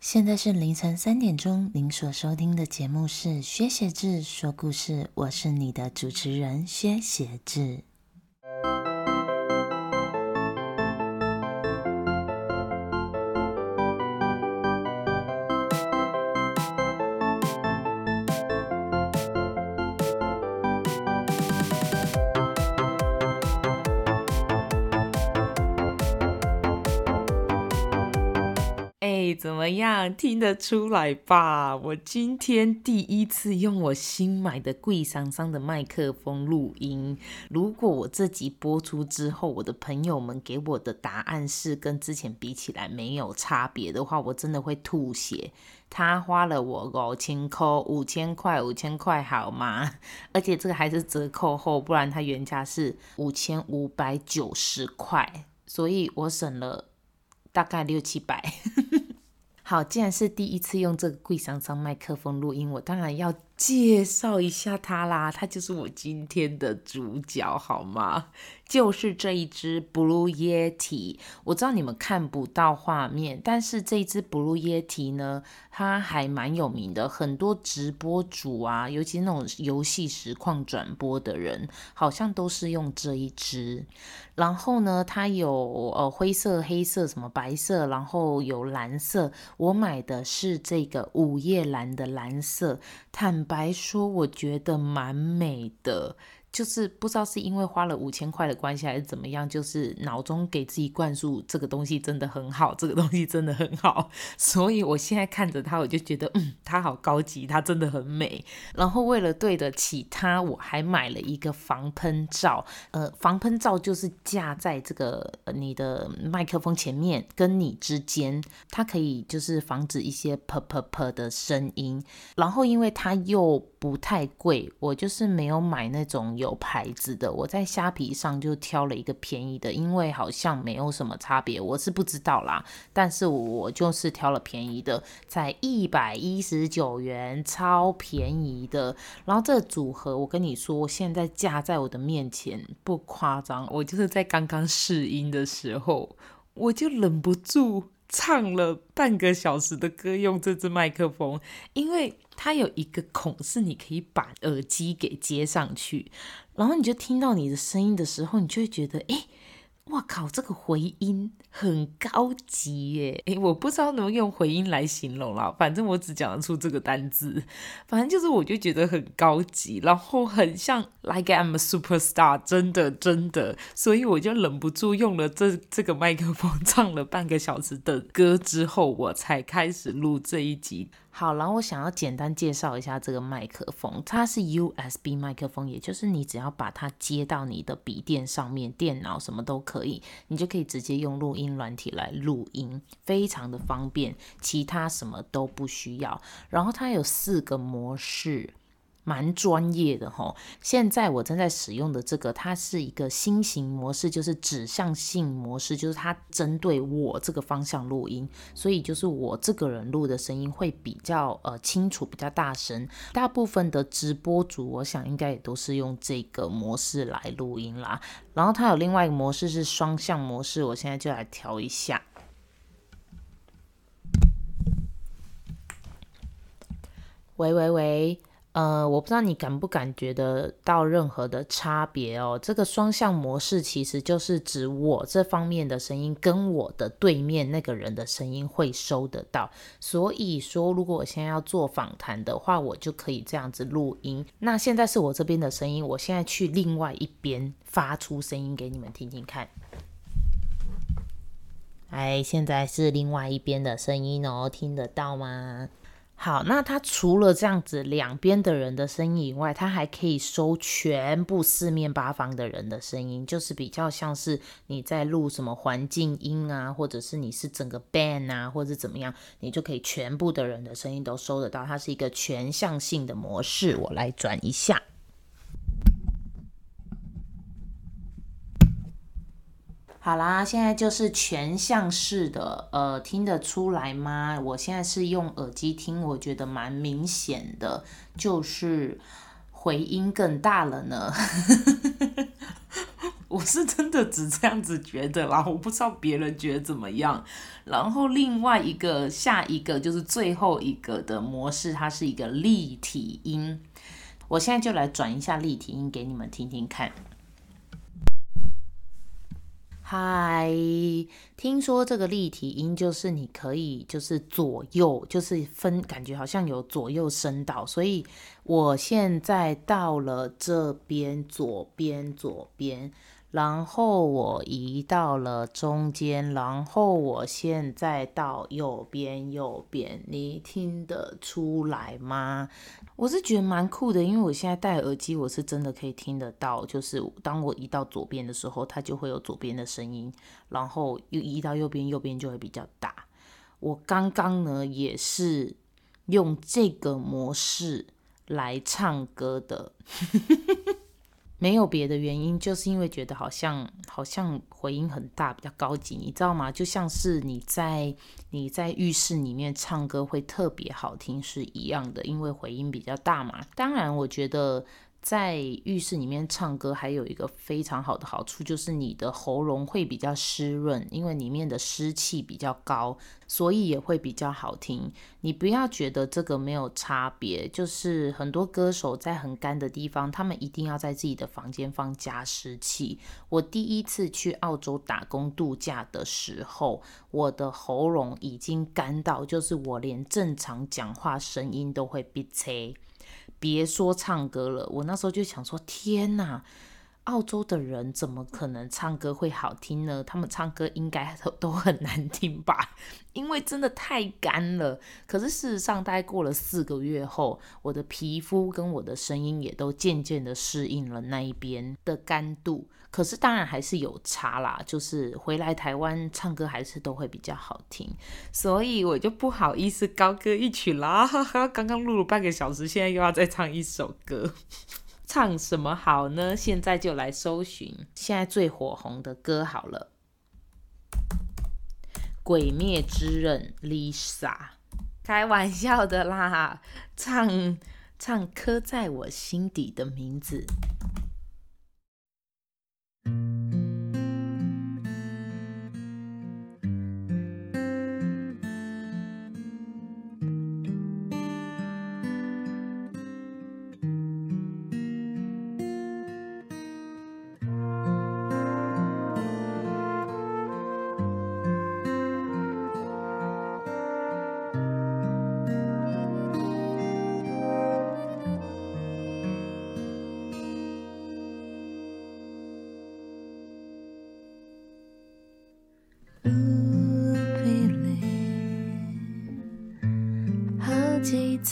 [0.00, 7.84] 现在是凌晨三点钟，您所收听的节目是薛写志说故事，我是你的主持人薛写志。
[30.00, 30.14] 样？
[30.16, 31.76] 听得出来吧？
[31.76, 37.18] 我今天第一次用我新买的贵桑桑的麦克风录音。
[37.48, 45.52] 如果我这集播出之后，我的朋友们给我的答案是跟之前比起来没有差别的话，我真的会吐血。
[45.88, 49.90] 他花了我五千块，五千块，五千块，好吗？
[50.32, 56.86] 而且这个还是折扣后，不然它原价是五千五百九十块，所以我省了
[57.52, 58.42] 大概六七百。
[59.70, 65.30] 好，既然是第一次用这个贵桑桑麦克风录音，我当然要介绍一下它啦。
[65.30, 68.28] 它就是我今天的主角，好吗？
[68.66, 83.84] 就是这一只 Blue Yeti，我知道你们看不到画面，但是这一只 Blue Yeti 呢，它还蛮有名的，很多直播主啊，尤其那种游戏实况转播的人，好像都是用这一只。
[84.36, 89.32] 然后呢，它有呃灰色、黑色、什么白色，然后有蓝色。
[89.56, 92.78] 我买的是这个午夜蓝的蓝色，
[93.10, 96.16] 坦白说，我觉得蛮美的。
[96.52, 108.44] 就是不知道是因为花了五千块的关系还是怎么样，就是脑中给自己灌输这个东西真的很好，这个东西真的很好， 所以我现在看着它，我就觉得嗯，它好高级，它真的很美。
[108.74, 112.64] 然后为了对得起它，我还买了一个防喷罩。
[112.90, 122.02] 呃，防喷罩就是架在这个你的麦克风前面跟你之间，它可以就是防止一些噗噗噗的声音。
[122.36, 127.32] 然后因为它又不太贵，我就是没有买那种有牌子的。
[127.32, 132.64] 我在虾皮上就挑了一个便宜的，因为好像没有什么差别，我是不知道啦。
[132.92, 138.96] 但是我就是挑了便宜的，才一百一十九元，超便宜的。
[139.24, 146.16] 然后这个组合，我跟你说，现在架在我的面前，不夸张，我就是在刚刚试音的时候，
[146.54, 151.40] 我就忍不住唱了半个小时的歌，用这只麦克风，
[151.72, 152.18] 因为。
[152.42, 156.10] 它有一个孔，是你可以把耳机给接上去，
[156.54, 159.26] 然后你就听到你的声音的时候，你就会觉得，哎。
[159.90, 163.22] 哇靠，这个回音很高级耶！
[163.26, 167.42] 诶，我不知道能不能用回音来形容啦，反正我只讲得出这个单字。
[167.88, 173.56] 反正就是，我就觉得很高级，然后很像 Like I'm a superstar，真的真的。
[173.74, 180.88] 所以我就忍不住用了这这个麦克风唱了半个小时的歌之后，我才开始录这一集。
[181.12, 196.20] 好，然后我想要简单介绍一下这个麦克风，它是 USB 麦克风，也就是你只要把它接到你的笔电上面，电脑什么都可以，你就可以直接用录音软体来录音，非常的方便，其他什么都不需要。
[196.48, 198.54] 然后它有四个模式。
[199.10, 212.88] 蛮专业的齁，现在我正在使用的这个，它是一个新型模式，就是指向性模式，就是它针对我这个方向录音，所以就是我这个人录的声音会比较呃清楚，比较大声。
[213.12, 218.00] 大部分的直播主，我想应该也都是用这个模式来录音啦。
[218.32, 222.00] 然后它有另外一个模式是双向模式，我现在就来调一下。
[227.38, 228.20] 喂喂喂。
[228.52, 232.36] 呃，我不知道你感不感觉得到任何的差别哦。
[232.42, 239.48] 这个双向模式其实就是指我这方面的声音跟我的对面那个人的声音会收得到。
[239.78, 244.26] 所以说，如果我现在要做访谈的话，我就可以这样子录音。
[244.40, 249.48] 那现在是我这边的声音，我现在去另外一边发出声音给你们听听看。
[251.90, 255.68] 哎，现在是另外一边的声音哦，听得到吗？
[256.22, 271.64] 好，那它除了这样子两边的人的声音以外，它还可以收全部四面八方的人的声音，就是比较像是你在录什么环境音啊，或者是你是整个 band 啊，或者怎么样，你就可以全部的人的声音都收得到。
[271.64, 274.82] 它是一个全向性的模式，我来转一下。
[280.02, 284.40] 好啦，现在就是全向式的，呃，听得出来吗？
[284.42, 287.84] 我现在是用耳机听，我觉得蛮明显的，
[288.16, 288.98] 就是
[289.50, 291.12] 回音更大了呢。
[293.28, 297.22] 我是真的只这样子觉得啦，我不知道别人觉得怎么样。
[297.64, 303.60] 然后另外一个，下一个就是最后一个的模式，它是一个立体音。
[304.28, 306.90] 我现在就来转一下立体音给你们听听看。
[309.92, 310.48] 嗨，
[311.36, 318.06] 听说这个立体音就是你可以就是左右就是分，感觉好像有左右声道，所以
[318.44, 322.92] 我现在到了这边左边左边。
[323.30, 332.48] 然后我移到了中间，然后我现在到右边，右边，你听得出来吗？
[332.96, 340.12] 我是觉得蛮酷的，因为我现在戴耳机，我是真的可以听得到，就是当我移到左边的时候，它就会有左边的声音，
[340.48, 342.92] 然后又移到右边，右边就会比较大。
[343.60, 345.54] 我刚刚呢也是
[346.06, 347.86] 用这个模式
[348.26, 349.70] 来唱歌的。
[351.40, 356.52] 没有别的原因，就是因为觉得好像好像回音很大，比较高级，你知道吗？
[356.52, 357.92] 就像是你在
[358.30, 363.40] 你在浴室里面唱歌会特别好听是一样的，因为回音比较大嘛。
[363.56, 364.64] 当然，我觉得。
[365.02, 374.92] 在浴室里面唱歌还有一个非常好的好处，就是你的喉咙会比较湿润，因为里面的湿气比较高，所以也会比较好听。
[375.22, 382.98] 你不要觉得这个没有差别，就是很多歌手在很干的地方，他们一定要在自己的房间放加湿器。
[383.30, 392.74] 我第一次去澳洲打工度假的时候，我的喉咙已经干到，就是我连正常讲话声音都会憋塞。
[393.40, 396.44] 别说唱歌了，我那时候就想说：天哪，
[397.04, 400.04] 澳洲的人怎么可能唱歌会好听呢？
[400.04, 402.76] 他们唱歌应该都都很难听吧？
[403.14, 404.78] 因为真的太干了。
[405.06, 412.68] 可是事实上，大概过了四个月后，我的皮肤跟我的声音也都渐渐的适应了那一边的干度。
[412.90, 417.88] 可是当然还是有差啦，就是回来台湾唱歌还是都会比较好听，
[418.32, 421.06] 所以我就不好意思高歌一曲啦。
[421.06, 424.34] 哈哈，刚刚录了半个小时，现在又要再唱一首歌，
[425.06, 426.36] 唱什么好呢？
[426.36, 429.92] 现在就来搜寻现在最火红的歌好了，
[432.24, 434.34] 《鬼灭之刃》Lisa，
[435.04, 436.60] 开玩笑的啦，
[436.96, 437.56] 唱
[437.98, 440.44] 唱刻在我心底的名字。
[443.10, 443.39] thank you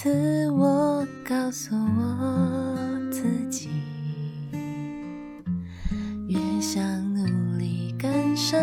[0.00, 2.78] 次我告诉我
[3.10, 3.68] 自己，
[6.28, 6.80] 越想
[7.12, 8.60] 努力赶上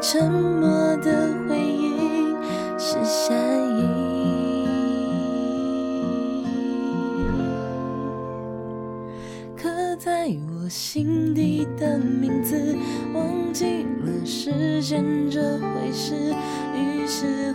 [0.00, 2.34] 沉默的回应？
[2.78, 3.36] 是善
[3.78, 3.84] 意，
[9.54, 12.74] 刻在我心底的名字，
[13.12, 16.34] 忘记了时间这回事，
[16.74, 17.54] 于是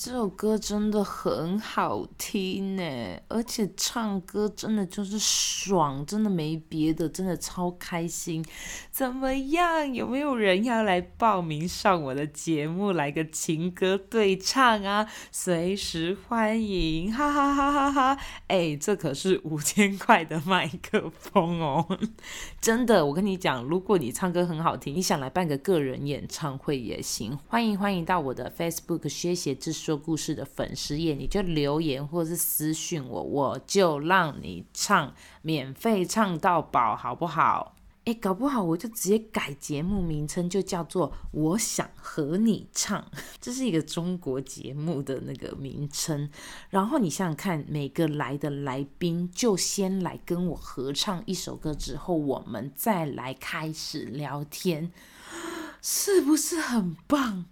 [0.00, 8.44] 这首歌真的很好听呢，而且唱歌真的就是爽，真的没别的，真的超开心。
[8.92, 9.92] 怎么样？
[9.92, 15.04] 有没有人要来报名上我的节目，来个情歌对唱啊？
[15.32, 18.22] 随时欢迎，哈哈哈哈哈哈！
[18.46, 21.84] 哎，这可是五千块的麦克风哦，
[22.62, 37.74] 真的，我跟你讲，如果你唱歌很好听，你想来办个个人演唱会也行，欢迎欢迎到我的 Facebook 薛协志说故事的粉丝页，你就留言或是私讯我，我就让你唱，免费唱到饱，好不好？
[38.04, 46.28] 诶，搞不好我就直接改节目名称，就叫做“我想和你唱”， 这是一个中国节目的那个名称。
[46.68, 54.92] 然后你想想看，每个来的来宾就先来跟我合唱一首歌，之后我们再来开始聊天，
[55.80, 57.46] 是不是很棒？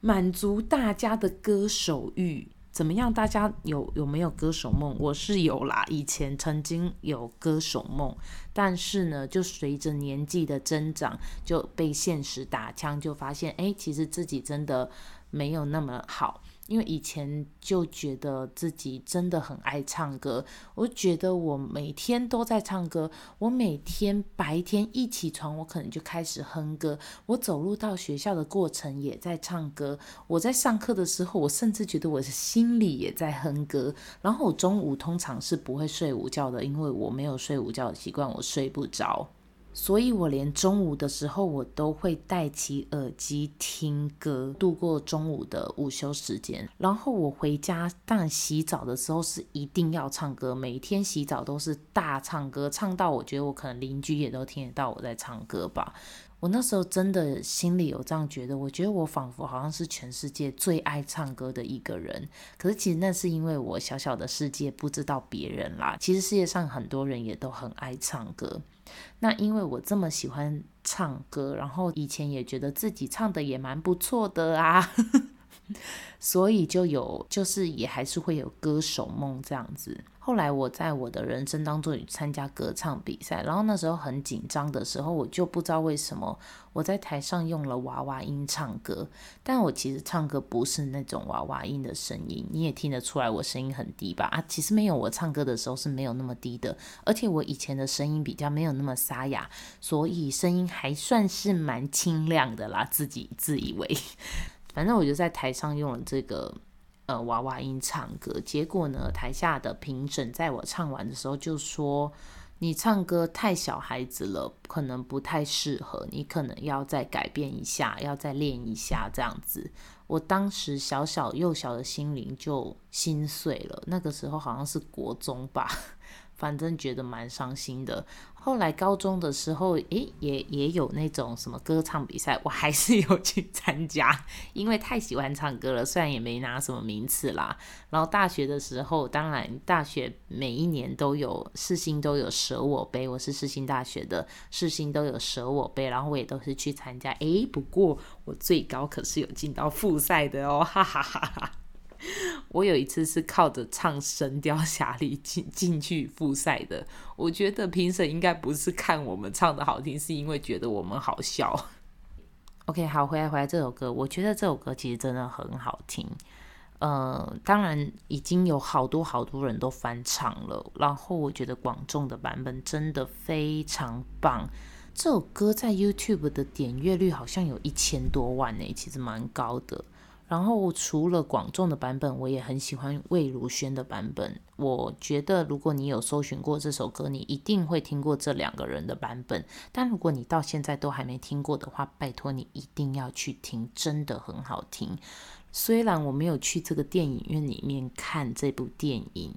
[0.00, 3.12] 满足大家的歌手欲，怎么样？
[3.12, 4.96] 大家有有没有歌手梦？
[5.00, 8.16] 我是有啦，以前曾经有歌手梦，
[8.52, 14.88] 但是呢，就随着年纪的增长，就被现实打枪，就发现，哎，其实自己真的
[15.30, 16.42] 没有那么好。
[16.68, 20.44] 因为以前就觉得自己真的很爱唱歌，
[20.74, 33.94] 我觉得我每天都在唱歌，我每天白天一起床，我可能就开始哼歌，我走路到学校的过程也在唱歌，我在上课的时候，我甚至觉得我的心里也在哼歌。
[34.20, 39.26] 然后我中午通常是不会睡午觉的，因为我没有睡午觉的习惯，我睡不着。
[39.80, 46.68] 所以我连中午的时候，我都会戴起耳机听歌，度过中午的午休时间。
[46.78, 55.94] 然后我回家，但洗澡的时候是一定要唱歌，每天洗澡都是大唱歌，唱到我觉得我可能邻居也都听得到我在唱歌吧。
[56.40, 62.28] 我那时候真的心里有这样觉得，我觉得我仿佛好像是全世界最爱唱歌的一个人。
[62.56, 65.96] 可是其实那是因为我小小的世界不知道别人啦。
[65.98, 68.62] 其实世界上很多人也都很爱唱歌。
[69.18, 74.92] 那因为我这么喜欢唱歌，然后以前也觉得自己唱的也蛮不错的啊。
[76.18, 79.98] 所以就有，就是也还是会有歌手梦这样子。
[80.18, 86.38] 后来我在我的人生当中也参加歌唱比赛，然后那时候很紧张的时候，我就不知道为什么
[86.74, 89.08] 我在台上用了娃娃音唱歌，
[89.42, 94.26] 但我其实唱歌不是那种娃娃音的声音，你也听得出来我声音很低吧？
[94.26, 99.48] 啊，其实没有，我唱歌的时候是没有那么低的，而且我以前的声音比较没有那么沙哑，
[99.80, 103.96] 所以声音还算是蛮清亮的啦，自己自以为。
[104.72, 106.54] 反正我就在台上用了这个
[107.06, 112.12] 呃娃娃音唱歌，结果呢，台下的评审在我唱完的时候就说
[112.60, 119.70] ：“你唱歌太小孩子了，可能不太适合，你可能要再改变一下，要再练一下这样子。”
[120.06, 125.68] 我当时小小幼小的心灵就心碎了，那个时候好像是国中吧。
[126.34, 128.06] 反正觉得蛮伤心的。
[128.48, 134.24] 后来高中的时候，诶，也也有那种什么歌唱比赛，我还是有去参加，
[134.54, 135.84] 因为太喜欢唱歌了。
[135.84, 137.54] 虽然也没拿什么名次啦。
[137.90, 147.12] 然后大学的时候，当然大学每一年都有世新都有舍我杯，我是世新大学的，世新都有舍我杯，然后我也都是去参加。
[147.20, 151.52] 诶，不过我最高可是有进到复赛的哦，哈哈哈哈。
[152.48, 156.86] 我有一次是靠着唱《神雕侠侣》进进去复赛的。
[157.16, 161.68] 我觉得评审应该不是看我们唱的好听，是因为觉得我们好笑。
[162.66, 166.06] OK，好，回来回来这首歌，我觉得这首歌其实真的很好听。
[166.80, 174.48] 呃，当然已经有好多好多人都翻唱了，然后我觉得广众的版本真的非常棒。
[174.94, 179.84] 这首歌在 YouTube 的点阅率好像有一千多万呢，其实蛮高的。
[180.28, 184.38] 然后除了广仲的版本，我也很喜欢魏如萱的版本。
[184.56, 189.42] 我觉得如果你有搜寻过这首歌，你一定会听过这两个人的版本。
[189.72, 194.98] 但如果你到现在都还没听过的话，拜托你一定要去听，真的很好听。
[195.50, 199.34] 虽然我没有去这个电影院里面看这部电影，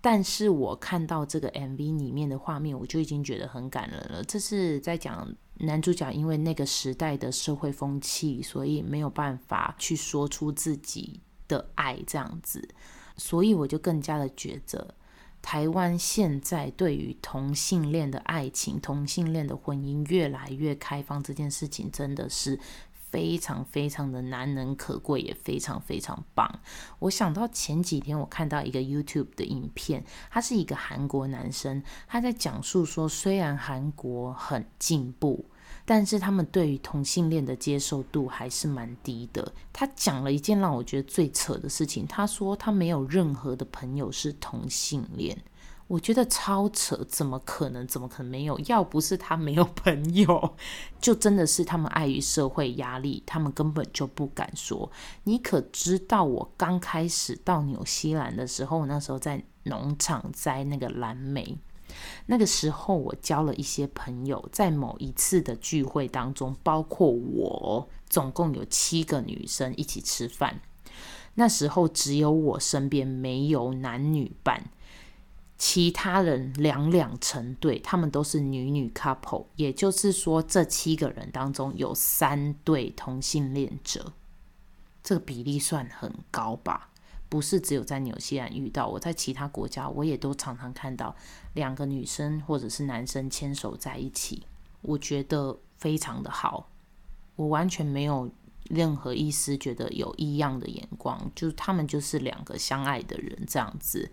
[0.00, 4.22] 但是我看到这个 MV 里面的画面，我就已经觉得很感人了。
[4.22, 5.28] 这是在讲。
[5.60, 12.68] 男主角因为那个时代的社会风气，所以没有办法去说出自己的爱这样子，
[13.16, 14.94] 所以我就更加的觉得，
[15.42, 22.58] 台湾现在对于同性恋的爱情、同性恋的婚姻越来越开放这件事情，真的是。
[23.10, 26.60] 非常非常的难能可贵，也非常非常棒。
[27.00, 35.44] 我想到前几天我看到一个 YouTube 的影片，他是一个韩国男生，他在讲述说，虽然韩国很进步，
[35.84, 39.52] 但是他们对于同性恋的接受度还是蛮低的。
[39.72, 45.36] 他讲了一件让我觉得最扯的事情，他说他没有任何的朋友是同性恋。
[45.90, 47.84] 我觉得超扯，怎么可能？
[47.84, 48.56] 怎么可能没有？
[48.66, 50.54] 要不是他没有朋友，
[51.02, 54.88] 就真的是他们碍于社会压力，他们根本就不敢说。
[55.24, 61.58] 你可知道，我刚开始到纽西兰的时候，那时候在农场摘那个蓝莓，
[62.26, 70.60] 那个时候我交了一些朋友，在某一次的聚会当中，包括我，总共有七个女生一起吃饭。
[71.34, 74.70] 那时候只有我身边没有男女伴。
[75.62, 84.14] 其他人两两成对，他们都是女女 couple，也就是说，这七个人当中有三对同性恋者，
[85.02, 86.88] 这个比例算很高吧？
[87.28, 91.14] 不是只有在纽西兰遇到，我在其他国家我也都常常看到
[91.52, 94.42] 两个女生或者是男生牵手在一起，
[94.80, 96.70] 我觉得非常的好，
[97.36, 98.30] 我完全没有
[98.70, 104.10] 任何一丝觉得有异样的眼光，就是他们就是两个相爱的人这样子。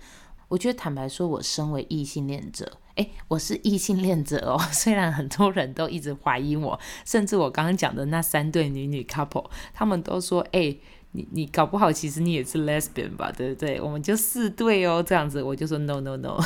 [0.48, 4.58] 我觉得坦白说，我身为异性恋者，诶，我是异性恋者哦。
[4.72, 10.80] 虽然很多人都一直怀疑我，甚至我刚刚讲的那三对女女 couple，他们都说，诶，
[11.12, 13.82] 你你搞不好其实你也是 lesbian 吧，对不对？
[13.82, 16.40] 我们就四对哦，这样子，我就说 no no no，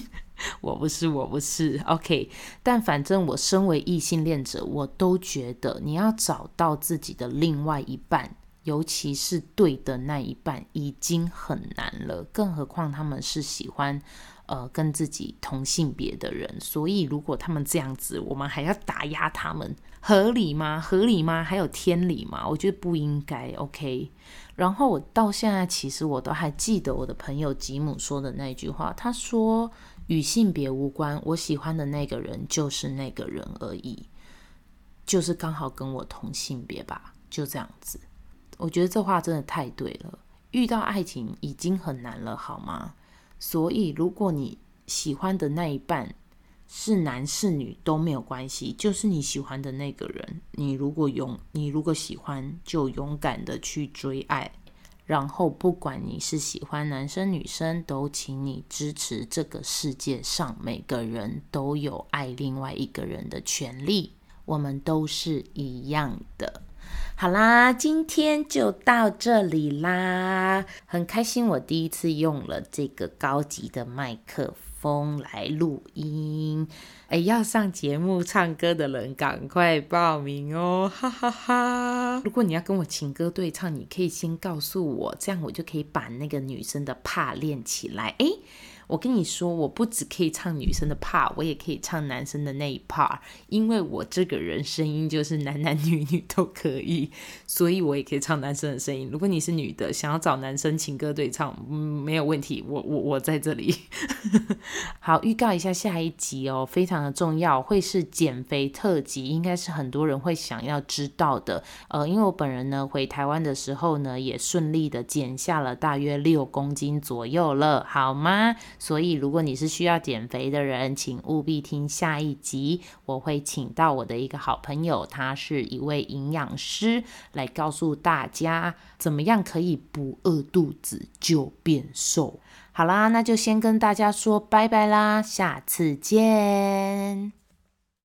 [0.62, 1.78] 我不是，我不是。
[1.86, 2.30] OK，
[2.62, 8.36] 但反正我身为异性恋者，我都觉得你要找到自己的另外一半。
[8.64, 14.00] 尤其是对的那一半已经很难了，更何况他们是喜欢
[14.46, 20.80] 呃跟自己同性别的人，所以如果他们这样子，我们还要打压他们，合理吗？
[20.80, 21.42] 合理吗？
[21.42, 22.46] 还有天理吗？
[22.48, 23.50] 我觉得不应该。
[23.56, 24.12] OK，
[24.54, 29.70] 然后我到现在其实我都还记得我的朋友吉姆说的那句话，他说
[30.06, 34.06] 与性别无关，我喜欢的那个人就是那个人而已，
[35.04, 37.98] 就是刚好跟我同性别吧，就这样子。
[38.62, 40.18] 我觉得这话真的太对了。
[40.52, 42.94] 遇到爱情已经很难了，好吗？
[43.40, 46.14] 所以，如果你喜欢的那一半
[46.68, 50.40] 是男是女都没有关系，就是你喜欢的那个人。
[50.52, 54.52] 你如果勇，你如果喜欢，就勇敢的去追爱。
[55.04, 64.12] 然后，不管你是喜欢男生女生，都请你支持这个世界上每个人都有爱另外一个人的权利。
[64.44, 66.62] 我们都是一样的。
[67.14, 76.66] 好啦，今天就到这里啦，很开心我第一次用了这个高级的麦克风来录音。
[77.06, 82.20] 哎，要上节目唱歌的人赶快报名哦， 哈哈哈！
[82.24, 88.16] 如果你要跟我情歌对唱，你可以先告诉我，这样我就可以把那个女生的怕练起来。
[88.18, 88.26] 哎。
[88.92, 93.16] 我跟你说，我不只可以唱女生的 part，我也可以唱男生的那一 part，
[93.48, 97.10] 因为我这个人声音就是男男女女都可以，
[97.46, 99.08] 所以我也可以唱男生的声音。
[99.10, 103.74] 如果你是女的，想要找男生情歌对唱，嗯，没有问题，我我我在这里。
[105.00, 111.64] 好，预告一下下一集哦，非常的重要，会是减肥特辑，应该是很多人会想要知道的。
[111.88, 118.54] 呃，因为我本人呢，回台湾的时候呢，也顺利的减下了大约六公斤左右了，好吗？
[118.84, 122.80] 所以，如果你是需要减肥的人，请务必听下一集。
[123.04, 132.40] 我会请到我的一个好朋友，他是一位营养师，来告诉大家怎么样可以不饿肚子就变瘦。
[132.72, 137.41] 好啦，那就先跟大家说拜拜啦，下次见。